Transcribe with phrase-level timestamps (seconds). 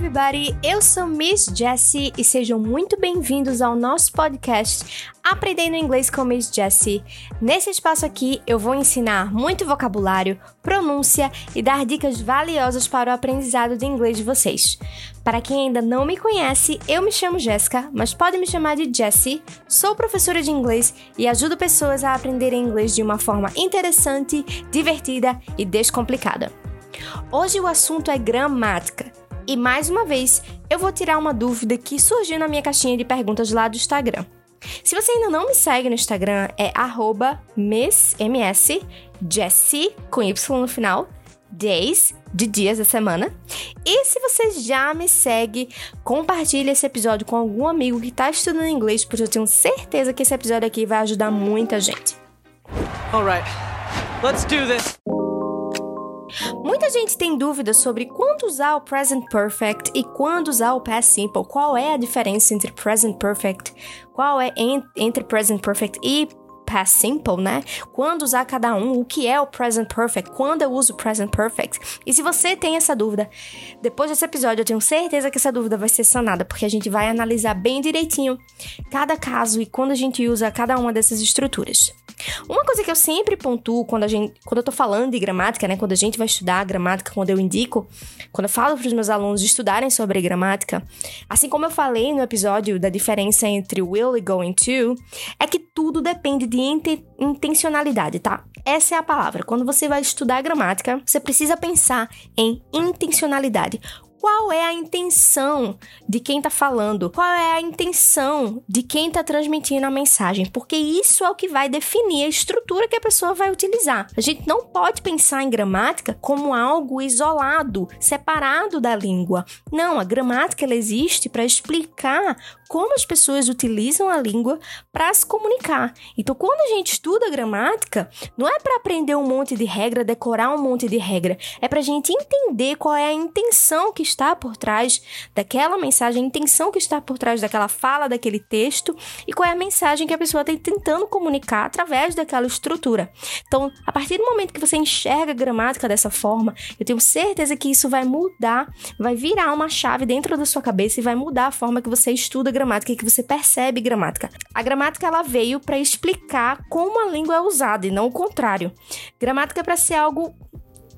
[0.00, 0.56] everybody!
[0.62, 6.50] Eu sou Miss Jessie e sejam muito bem-vindos ao nosso podcast Aprendendo Inglês com Miss
[6.50, 7.04] Jessie.
[7.38, 13.14] Nesse espaço aqui eu vou ensinar muito vocabulário, pronúncia e dar dicas valiosas para o
[13.14, 14.78] aprendizado de inglês de vocês.
[15.22, 18.90] Para quem ainda não me conhece, eu me chamo Jéssica, mas pode me chamar de
[18.90, 19.42] Jessie.
[19.68, 24.42] Sou professora de inglês e ajudo pessoas a aprenderem inglês de uma forma interessante,
[24.72, 26.50] divertida e descomplicada.
[27.30, 29.09] Hoje o assunto é gramática.
[29.46, 33.04] E mais uma vez, eu vou tirar uma dúvida que surgiu na minha caixinha de
[33.04, 34.24] perguntas lá do Instagram.
[34.84, 36.72] Se você ainda não me segue no Instagram, é
[37.56, 38.82] miss, ms,
[39.28, 41.08] Jessie, com Y no final,
[41.50, 43.34] days, de dias da semana.
[43.84, 45.68] E se você já me segue,
[46.04, 50.22] compartilhe esse episódio com algum amigo que está estudando inglês, porque eu tenho certeza que
[50.22, 52.16] esse episódio aqui vai ajudar muita gente.
[53.12, 53.48] Alright,
[54.22, 55.00] let's do this.
[56.90, 61.12] Muita gente tem dúvidas sobre quando usar o present perfect e quando usar o past
[61.12, 61.44] simple.
[61.44, 63.72] Qual é a diferença entre present perfect?
[64.12, 64.52] Qual é
[64.96, 66.28] entre present perfect e
[66.66, 67.62] past simple, né?
[67.92, 72.00] Quando usar cada um, o que é o present perfect, quando eu uso present perfect.
[72.04, 73.30] E se você tem essa dúvida,
[73.80, 76.90] depois desse episódio eu tenho certeza que essa dúvida vai ser sanada, porque a gente
[76.90, 78.36] vai analisar bem direitinho
[78.90, 81.94] cada caso e quando a gente usa cada uma dessas estruturas.
[82.48, 85.66] Uma coisa que eu sempre pontuo quando a gente, quando eu tô falando de gramática,
[85.66, 87.86] né, quando a gente vai estudar gramática, quando eu indico,
[88.32, 90.82] quando eu falo para os meus alunos estudarem sobre gramática,
[91.28, 94.94] assim como eu falei no episódio da diferença entre will e going to,
[95.38, 96.58] é que tudo depende de
[97.18, 98.44] intencionalidade, tá?
[98.64, 99.42] Essa é a palavra.
[99.42, 103.80] Quando você vai estudar gramática, você precisa pensar em intencionalidade
[104.20, 109.24] qual é a intenção de quem está falando, qual é a intenção de quem está
[109.24, 113.32] transmitindo a mensagem, porque isso é o que vai definir a estrutura que a pessoa
[113.32, 114.06] vai utilizar.
[114.14, 119.44] A gente não pode pensar em gramática como algo isolado, separado da língua.
[119.72, 122.36] Não, a gramática ela existe para explicar
[122.70, 124.60] como as pessoas utilizam a língua
[124.92, 125.92] para se comunicar.
[126.16, 128.08] Então, quando a gente estuda gramática,
[128.38, 131.80] não é para aprender um monte de regra, decorar um monte de regra, é para
[131.80, 135.02] a gente entender qual é a intenção que está por trás
[135.34, 139.52] daquela mensagem, a intenção que está por trás daquela fala, daquele texto e qual é
[139.52, 143.10] a mensagem que a pessoa está tentando comunicar através daquela estrutura.
[143.48, 147.56] Então, a partir do momento que você enxerga a gramática dessa forma, eu tenho certeza
[147.56, 151.48] que isso vai mudar, vai virar uma chave dentro da sua cabeça e vai mudar
[151.48, 154.28] a forma que você estuda gramática e que você percebe gramática.
[154.54, 158.70] A gramática ela veio para explicar como a língua é usada e não o contrário.
[159.18, 160.34] Gramática é para ser algo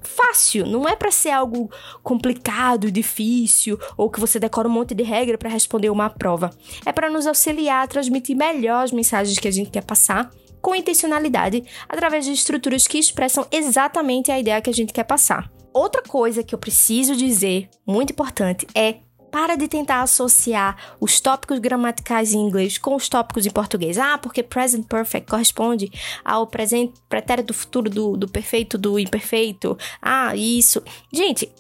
[0.03, 1.71] fácil, não é para ser algo
[2.03, 6.51] complicado, difícil ou que você decora um monte de regra para responder uma prova.
[6.85, 10.31] É para nos auxiliar a transmitir melhor as mensagens que a gente quer passar
[10.61, 15.51] com intencionalidade através de estruturas que expressam exatamente a ideia que a gente quer passar.
[15.73, 18.97] Outra coisa que eu preciso dizer, muito importante, é
[19.33, 23.97] para de tentar associar os tópicos gramaticais em inglês com os tópicos em português.
[23.97, 25.91] Ah, porque present perfect corresponde
[26.23, 29.77] ao presente, pretérito futuro do, do perfeito, do imperfeito.
[30.03, 30.83] Ah, isso.
[31.11, 31.51] Gente,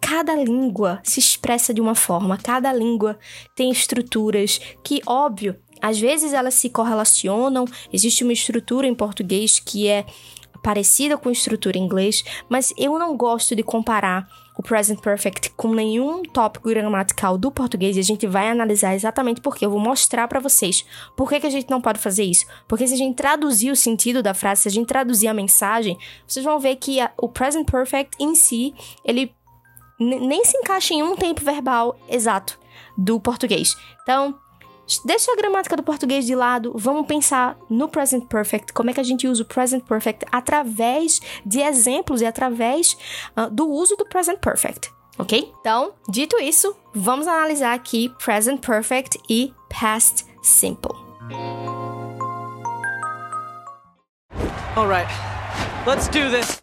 [0.00, 3.18] cada língua se expressa de uma forma, cada língua
[3.54, 7.66] tem estruturas que, óbvio, às vezes elas se correlacionam.
[7.92, 10.06] Existe uma estrutura em português que é
[10.62, 15.50] parecida com a estrutura em inglês, mas eu não gosto de comparar o present perfect
[15.56, 19.80] com nenhum tópico gramatical do português e a gente vai analisar exatamente porque eu vou
[19.80, 20.84] mostrar para vocês
[21.16, 22.44] por que, que a gente não pode fazer isso.
[22.68, 25.96] Porque se a gente traduzir o sentido da frase, se a gente traduzir a mensagem,
[26.26, 29.32] vocês vão ver que a, o present perfect em si, ele
[29.98, 32.58] nem se encaixa em um tempo verbal exato
[32.98, 33.74] do português.
[34.02, 34.38] Então,
[35.04, 39.00] Deixa a gramática do português de lado, vamos pensar no present perfect, como é que
[39.00, 42.96] a gente usa o present perfect através de exemplos e através
[43.36, 45.52] uh, do uso do present perfect, ok?
[45.60, 50.92] Então, dito isso, vamos analisar aqui present perfect e past simple.
[54.76, 55.10] Alright,
[55.86, 56.60] let's do this.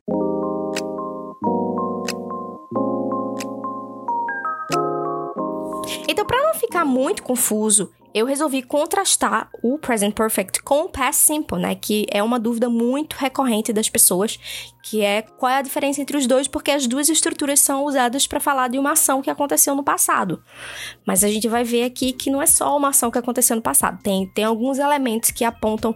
[6.09, 11.21] Então, para não ficar muito confuso, eu resolvi contrastar o present perfect com o past
[11.21, 11.75] simple, né?
[11.75, 14.39] Que é uma dúvida muito recorrente das pessoas,
[14.83, 18.25] que é qual é a diferença entre os dois, porque as duas estruturas são usadas
[18.25, 20.41] para falar de uma ação que aconteceu no passado.
[21.05, 23.61] Mas a gente vai ver aqui que não é só uma ação que aconteceu no
[23.61, 25.95] passado, tem, tem alguns elementos que apontam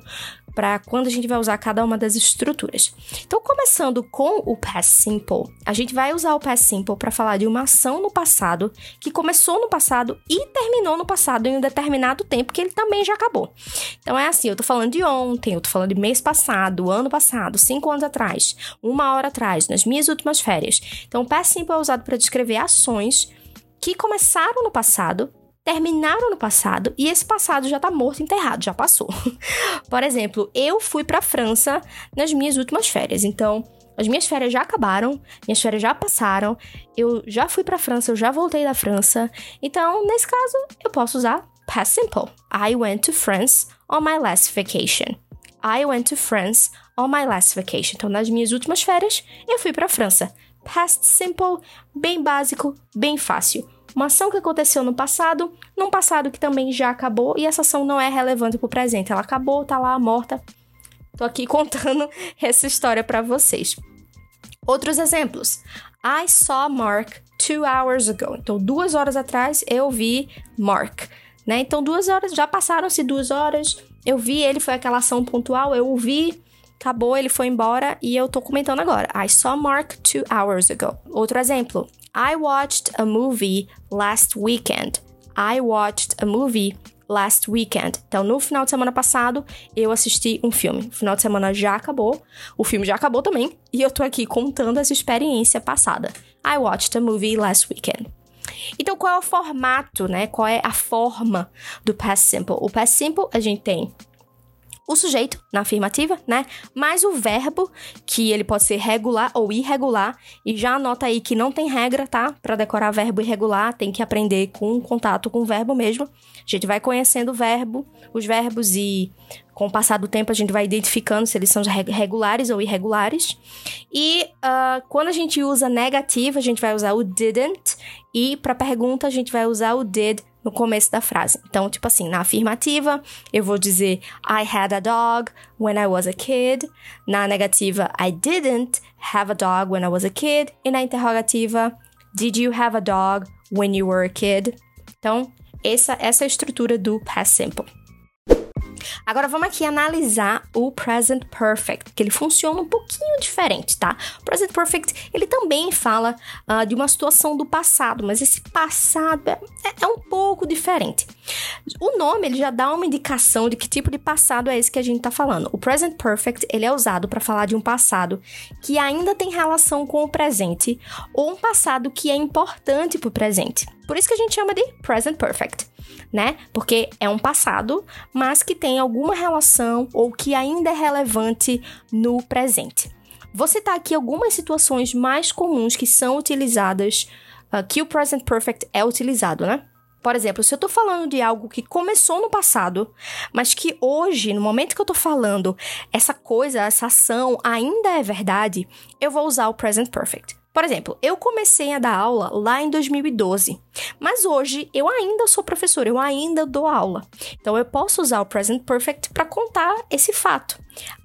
[0.53, 2.93] para quando a gente vai usar cada uma das estruturas.
[3.25, 7.37] Então, começando com o past simple, a gente vai usar o past simple para falar
[7.37, 11.61] de uma ação no passado que começou no passado e terminou no passado em um
[11.61, 13.53] determinado tempo que ele também já acabou.
[13.99, 17.09] Então é assim, eu tô falando de ontem, eu tô falando de mês passado, ano
[17.09, 20.81] passado, cinco anos atrás, uma hora atrás, nas minhas últimas férias.
[21.07, 23.29] Então, o past simple é usado para descrever ações
[23.79, 28.73] que começaram no passado, terminaram no passado e esse passado já tá morto, enterrado, já
[28.73, 29.07] passou.
[29.89, 31.81] Por exemplo, eu fui para França
[32.15, 33.63] nas minhas últimas férias, então
[33.97, 36.57] as minhas férias já acabaram, minhas férias já passaram,
[36.97, 39.29] eu já fui para França, eu já voltei da França.
[39.61, 42.31] Então, nesse caso, eu posso usar past simple.
[42.51, 45.15] I went to France on my last vacation.
[45.63, 47.93] I went to France on my last vacation.
[47.95, 50.33] Então, nas minhas últimas férias, eu fui para França.
[50.63, 51.59] Past simple,
[51.95, 53.67] bem básico, bem fácil.
[53.95, 57.85] Uma ação que aconteceu no passado, num passado que também já acabou, e essa ação
[57.85, 59.11] não é relevante para o presente.
[59.11, 60.41] Ela acabou, tá lá, morta.
[61.17, 62.09] Tô aqui contando
[62.41, 63.75] essa história para vocês.
[64.65, 65.59] Outros exemplos.
[66.03, 68.35] I saw Mark two hours ago.
[68.37, 71.01] Então, duas horas atrás eu vi Mark.
[71.45, 71.59] Né?
[71.59, 73.77] Então, duas horas, já passaram-se duas horas.
[74.05, 76.41] Eu vi ele, foi aquela ação pontual, eu o vi,
[76.79, 79.07] acabou, ele foi embora e eu tô comentando agora.
[79.15, 80.97] I saw Mark two hours ago.
[81.09, 81.87] Outro exemplo.
[82.13, 84.99] I watched a movie last weekend.
[85.33, 86.75] I watched a movie
[87.07, 87.99] last weekend.
[88.09, 89.45] Então, no final de semana passado,
[89.77, 90.87] eu assisti um filme.
[90.87, 92.21] O final de semana já acabou,
[92.57, 96.11] o filme já acabou também, e eu tô aqui contando essa experiência passada.
[96.45, 98.11] I watched a movie last weekend.
[98.77, 100.27] Então, qual é o formato, né?
[100.27, 101.49] Qual é a forma
[101.85, 102.57] do past simple?
[102.59, 103.89] O past simple a gente tem
[104.87, 106.45] o sujeito na afirmativa, né?
[106.75, 107.71] Mais o verbo,
[108.05, 110.17] que ele pode ser regular ou irregular.
[110.45, 112.35] E já anota aí que não tem regra, tá?
[112.41, 116.03] Para decorar verbo irregular, tem que aprender com contato com o verbo mesmo.
[116.05, 119.11] A gente vai conhecendo o verbo, os verbos e
[119.53, 123.37] com o passar do tempo a gente vai identificando se eles são regulares ou irregulares.
[123.93, 127.77] E uh, quando a gente usa negativa, a gente vai usar o didn't.
[128.13, 131.39] E para pergunta, a gente vai usar o did no começo da frase.
[131.47, 133.01] Então, tipo assim, na afirmativa,
[133.31, 136.67] eu vou dizer I had a dog when I was a kid.
[137.07, 138.81] Na negativa, I didn't
[139.13, 140.51] have a dog when I was a kid.
[140.63, 141.77] E na interrogativa,
[142.13, 144.55] Did you have a dog when you were a kid?
[144.99, 145.31] Então,
[145.63, 147.65] essa, essa é a estrutura do past simple.
[149.05, 153.95] Agora vamos aqui analisar o present perfect, que ele funciona um pouquinho diferente, tá?
[154.21, 156.15] O present perfect, ele também fala
[156.47, 159.39] uh, de uma situação do passado, mas esse passado é,
[159.81, 161.07] é, um pouco diferente.
[161.79, 164.79] O nome, ele já dá uma indicação de que tipo de passado é esse que
[164.79, 165.49] a gente tá falando.
[165.51, 168.21] O present perfect, ele é usado para falar de um passado
[168.61, 170.79] que ainda tem relação com o presente
[171.13, 173.65] ou um passado que é importante para o presente.
[173.91, 175.69] Por isso que a gente chama de present perfect
[176.13, 176.37] né?
[176.53, 181.61] Porque é um passado, mas que tem alguma relação ou que ainda é relevante
[181.91, 182.89] no presente.
[183.33, 187.05] Vou citar aqui algumas situações mais comuns que são utilizadas,
[187.51, 189.65] uh, que o present perfect é utilizado, né?
[190.01, 192.93] Por exemplo, se eu tô falando de algo que começou no passado,
[193.33, 195.55] mas que hoje, no momento que eu tô falando,
[195.91, 198.65] essa coisa, essa ação ainda é verdade,
[199.01, 200.40] eu vou usar o present perfect.
[200.53, 203.59] Por exemplo, eu comecei a dar aula lá em 2012,
[203.99, 207.07] mas hoje eu ainda sou professora, eu ainda dou aula.
[207.39, 210.59] Então eu posso usar o present perfect para contar esse fato.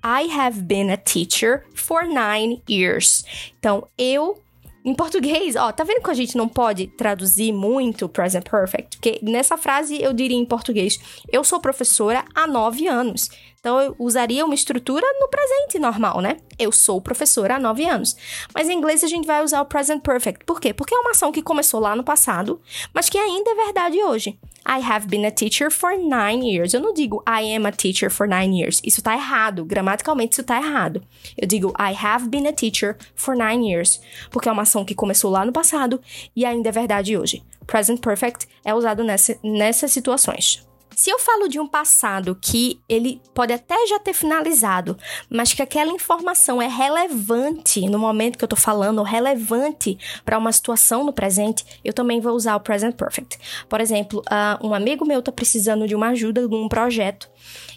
[0.05, 3.25] I have been a teacher for nine years.
[3.59, 4.41] Então eu
[4.87, 8.97] em português, ó, tá vendo que a gente não pode traduzir muito present perfect?
[8.97, 10.97] Porque nessa frase eu diria em português:
[11.29, 13.29] eu sou professora há nove anos.
[13.59, 16.37] Então eu usaria uma estrutura no presente normal, né?
[16.57, 18.15] Eu sou professora há nove anos.
[18.55, 20.45] Mas em inglês a gente vai usar o present perfect.
[20.45, 20.73] Por quê?
[20.73, 22.61] Porque é uma ação que começou lá no passado,
[22.95, 24.39] mas que ainda é verdade hoje.
[24.69, 26.75] I have been a teacher for nine years.
[26.75, 28.81] Eu não digo I am a teacher for nine years.
[28.85, 29.65] Isso tá errado.
[29.65, 31.03] Gramaticalmente isso tá errado.
[31.39, 34.01] Eu digo I have been a teacher for nine years.
[34.31, 36.01] Porque é uma ação que começou lá no passado
[36.35, 37.45] e ainda é verdade hoje.
[37.65, 40.67] Present perfect é usado nessa, nessas situações.
[40.97, 44.97] Se eu falo de um passado que ele pode até já ter finalizado,
[45.29, 50.51] mas que aquela informação é relevante no momento que eu tô falando, relevante para uma
[50.51, 53.39] situação no presente, eu também vou usar o present perfect.
[53.69, 57.29] Por exemplo, uh, um amigo meu tá precisando de uma ajuda num projeto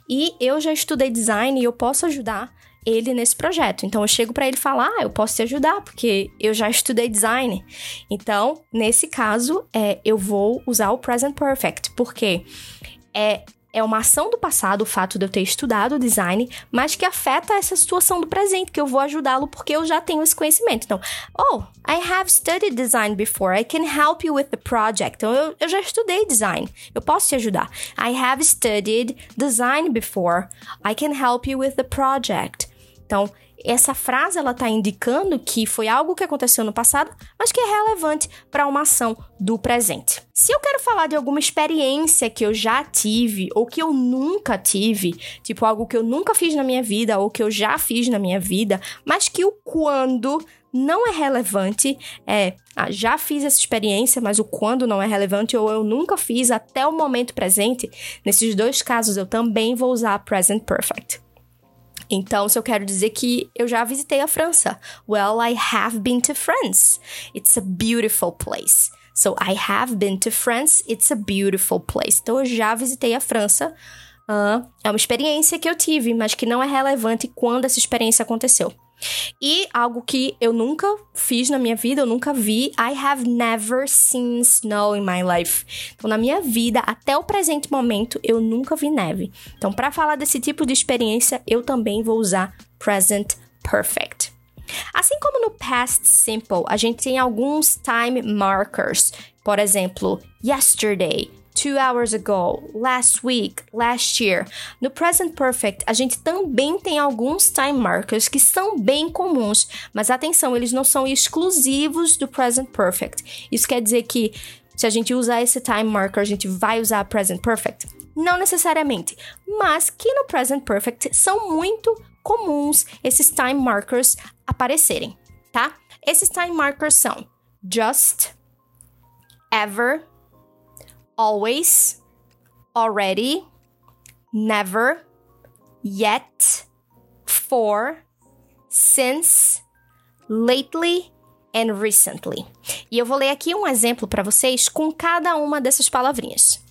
[0.09, 2.53] e eu já estudei design e eu posso ajudar
[2.85, 3.85] ele nesse projeto.
[3.85, 7.09] Então eu chego para ele falar, ah, eu posso te ajudar porque eu já estudei
[7.09, 7.65] design.
[8.09, 12.45] Então, nesse caso, é, eu vou usar o present perfect, porque
[13.13, 17.05] é é uma ação do passado, o fato de eu ter estudado design, mas que
[17.05, 20.85] afeta essa situação do presente, que eu vou ajudá-lo porque eu já tenho esse conhecimento.
[20.85, 20.99] Então,
[21.37, 25.17] oh, I have studied design before, I can help you with the project.
[25.17, 27.69] Então, eu, eu já estudei design, eu posso te ajudar.
[27.97, 30.47] I have studied design before,
[30.83, 32.67] I can help you with the project.
[33.05, 33.31] Então,
[33.65, 37.65] essa frase ela está indicando que foi algo que aconteceu no passado, mas que é
[37.65, 40.21] relevante para uma ação do presente.
[40.33, 44.57] Se eu quero falar de alguma experiência que eu já tive ou que eu nunca
[44.57, 45.11] tive,
[45.43, 48.19] tipo algo que eu nunca fiz na minha vida ou que eu já fiz na
[48.19, 54.21] minha vida, mas que o quando não é relevante, é, ah, já fiz essa experiência,
[54.21, 57.89] mas o quando não é relevante ou eu nunca fiz até o momento presente,
[58.25, 61.19] nesses dois casos eu também vou usar present perfect.
[62.09, 66.19] Então, se eu quero dizer que eu já visitei a França, well, I have been
[66.21, 66.99] to France.
[67.35, 68.91] It's a beautiful place.
[69.13, 70.83] So, I have been to France.
[70.89, 72.19] It's a beautiful place.
[72.21, 73.75] Então, eu já visitei a França.
[74.29, 78.23] Uh, é uma experiência que eu tive, mas que não é relevante quando essa experiência
[78.23, 78.73] aconteceu.
[79.41, 82.71] E algo que eu nunca fiz na minha vida, eu nunca vi.
[82.77, 85.65] I have never seen snow in my life.
[85.95, 89.31] Então, na minha vida, até o presente momento, eu nunca vi neve.
[89.57, 94.38] Então, para falar desse tipo de experiência, eu também vou usar present perfect.
[94.93, 99.11] Assim como no past simple, a gente tem alguns time markers.
[99.43, 104.45] Por exemplo, yesterday, two hours ago, last week, last year.
[104.79, 110.09] No present perfect, a gente também tem alguns time markers que são bem comuns, mas
[110.09, 113.47] atenção, eles não são exclusivos do present perfect.
[113.51, 114.33] Isso quer dizer que
[114.79, 117.85] se a gente usar esse time marker, a gente vai usar present perfect?
[118.15, 125.17] Não necessariamente, mas que no present perfect são muito comuns esses time markers aparecerem,
[125.51, 125.73] tá?
[126.05, 127.27] Esses time markers são
[127.63, 128.33] just,
[129.51, 130.03] ever,
[131.17, 131.99] always,
[132.75, 133.43] already,
[134.31, 135.03] never,
[135.83, 136.65] yet,
[137.25, 137.97] for,
[138.69, 139.61] since,
[140.29, 141.11] lately
[141.51, 142.45] and recently.
[142.91, 146.63] E eu vou ler aqui um exemplo para vocês com cada uma dessas palavrinhas.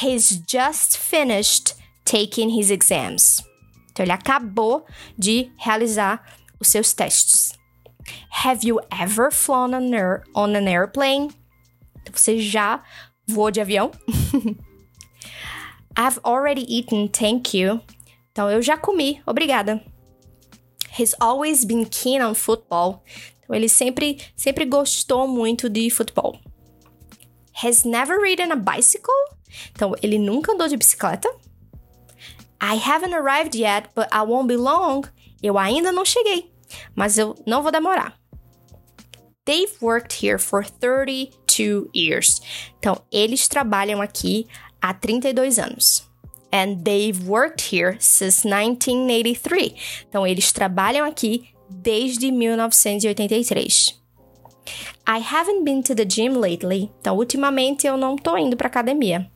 [0.00, 1.74] He's just finished
[2.04, 3.42] taking his exams.
[3.94, 4.84] Então ele acabou
[5.16, 7.52] de realizar os seus testes.
[8.44, 9.90] Have you ever flown on,
[10.34, 11.30] on an airplane?
[12.02, 12.82] Então, você já
[13.26, 13.90] Voo de avião.
[15.96, 17.80] I've already eaten, thank you.
[18.32, 19.82] Então eu já comi, obrigada.
[20.98, 23.02] He's always been keen on football.
[23.40, 26.38] Então ele sempre, sempre gostou muito de futebol.
[27.62, 29.14] Has never ridden a bicycle.
[29.72, 31.28] Então ele nunca andou de bicicleta.
[32.66, 35.04] I haven't arrived yet, but I won't be long.
[35.42, 36.50] Eu ainda não cheguei,
[36.94, 38.18] mas eu não vou demorar.
[39.44, 42.40] They've worked here for 32 years.
[42.78, 44.46] Então, eles trabalham aqui
[44.80, 46.08] há 32 anos.
[46.50, 50.06] And they've worked here since 1983.
[50.08, 54.00] Então, eles trabalham aqui desde 1983.
[55.06, 56.90] I haven't been to the gym lately.
[56.98, 59.30] Então, ultimamente eu não tô indo pra academia.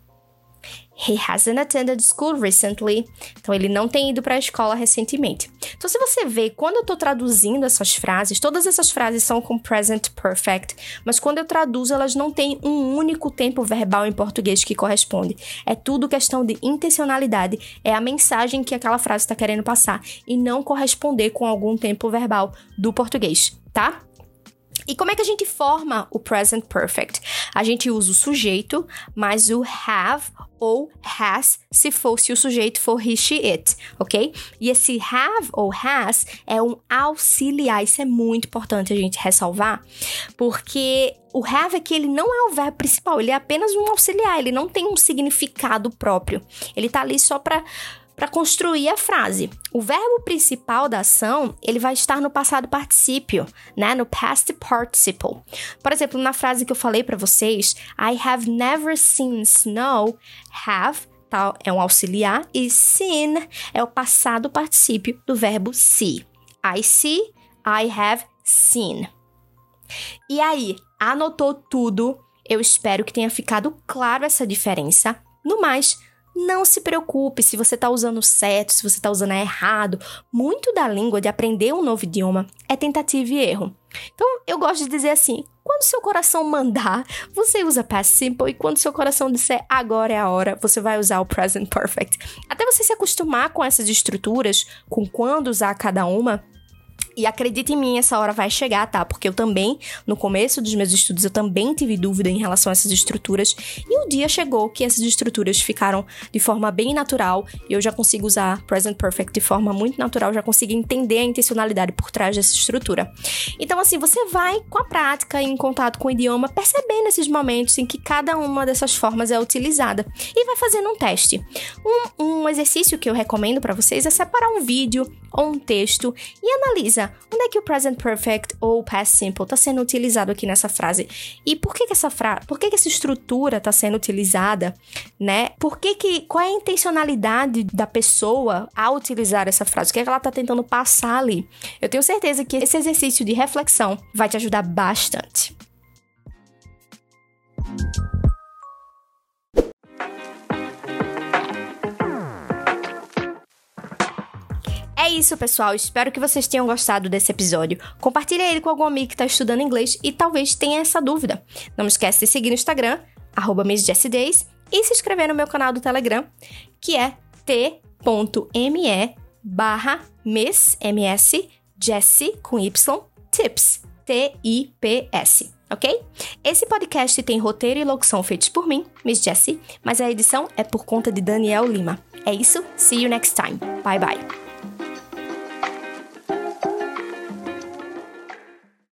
[1.07, 3.07] He hasn't attended school recently.
[3.38, 5.50] Então, ele não tem ido para a escola recentemente.
[5.76, 9.59] Então, se você vê, quando eu estou traduzindo essas frases, todas essas frases são com
[9.59, 10.75] present perfect,
[11.05, 15.37] mas quando eu traduzo, elas não têm um único tempo verbal em português que corresponde.
[15.64, 20.37] É tudo questão de intencionalidade, é a mensagem que aquela frase está querendo passar e
[20.37, 24.02] não corresponder com algum tempo verbal do português, tá?
[24.88, 27.21] E como é que a gente forma o present perfect?
[27.54, 30.25] A gente usa o sujeito mais o have
[30.59, 34.33] ou has se fosse o sujeito for he, she, it, ok?
[34.59, 37.85] E esse have ou has é um auxiliar.
[37.85, 39.85] Isso é muito importante a gente ressalvar,
[40.37, 44.38] porque o have aqui ele não é o verbo principal, ele é apenas um auxiliar,
[44.38, 46.42] ele não tem um significado próprio.
[46.75, 47.62] Ele tá ali só para
[48.18, 49.48] para construir a frase.
[49.72, 53.46] O verbo principal da ação, ele vai estar no passado particípio,
[53.76, 53.94] né?
[53.94, 55.40] No past participle.
[55.80, 60.18] Por exemplo, na frase que eu falei para vocês, I have never seen snow,
[60.66, 63.37] have tal é um auxiliar e seen
[63.72, 66.26] é o passado particípio do verbo see.
[66.64, 67.20] I see,
[67.64, 69.08] I have seen.
[70.28, 72.18] E aí, anotou tudo?
[72.48, 75.22] Eu espero que tenha ficado claro essa diferença.
[75.44, 75.98] No mais,
[76.47, 79.99] não se preocupe se você está usando certo, se você está usando errado.
[80.33, 83.75] Muito da língua de aprender um novo idioma é tentativa e erro.
[84.14, 87.04] Então, eu gosto de dizer assim: quando seu coração mandar,
[87.35, 90.99] você usa past simple, e quando seu coração disser agora é a hora, você vai
[90.99, 92.18] usar o present perfect.
[92.49, 96.45] Até você se acostumar com essas estruturas, com quando usar cada uma,
[97.18, 99.04] E acredite em mim, essa hora vai chegar, tá?
[99.04, 102.72] Porque eu também, no começo dos meus estudos, eu também tive dúvida em relação a
[102.72, 103.56] essas estruturas.
[103.90, 107.44] E o dia chegou que essas estruturas ficaram de forma bem natural.
[107.68, 111.25] E eu já consigo usar present perfect de forma muito natural, já consigo entender a
[111.25, 113.12] intencionalidade por trás dessa estrutura.
[113.58, 117.76] Então, assim, você vai com a prática, em contato com o idioma, percebendo esses momentos
[117.78, 120.06] em que cada uma dessas formas é utilizada.
[120.37, 121.44] E vai fazendo um teste.
[121.84, 126.14] Um, um exercício que eu recomendo para vocês é separar um vídeo ou um texto
[126.42, 130.47] e analisa onde é que o present perfect ou past simple está sendo utilizado aqui
[130.47, 131.09] nessa frase
[131.45, 134.75] e por que, que essa frase, por que, que essa estrutura está sendo utilizada,
[135.19, 135.50] né?
[135.59, 139.91] Por que que qual é a intencionalidade da pessoa ao utilizar essa frase?
[139.91, 141.49] O que, é que ela está tentando passar ali?
[141.81, 145.57] Eu tenho certeza que esse exercício de reflexão vai te ajudar bastante.
[155.09, 155.75] É isso, pessoal.
[155.75, 157.79] Espero que vocês tenham gostado desse episódio.
[157.99, 161.43] Compartilhe ele com algum amigo que está estudando inglês e talvez tenha essa dúvida.
[161.79, 163.00] Não esquece de seguir no Instagram,
[163.35, 166.27] arroba MissJessieDays, e se inscrever no meu canal do Telegram,
[166.79, 171.49] que é t.me barra Miss, MS,
[171.83, 173.00] Jessie, com Y,
[173.31, 176.03] Tips, T-I-P-S ok?
[176.43, 180.65] Esse podcast tem roteiro e locução feitos por mim, Miss Jessie, mas a edição é
[180.65, 181.99] por conta de Daniel Lima.
[182.25, 183.59] É isso, see you next time.
[183.83, 184.48] Bye bye.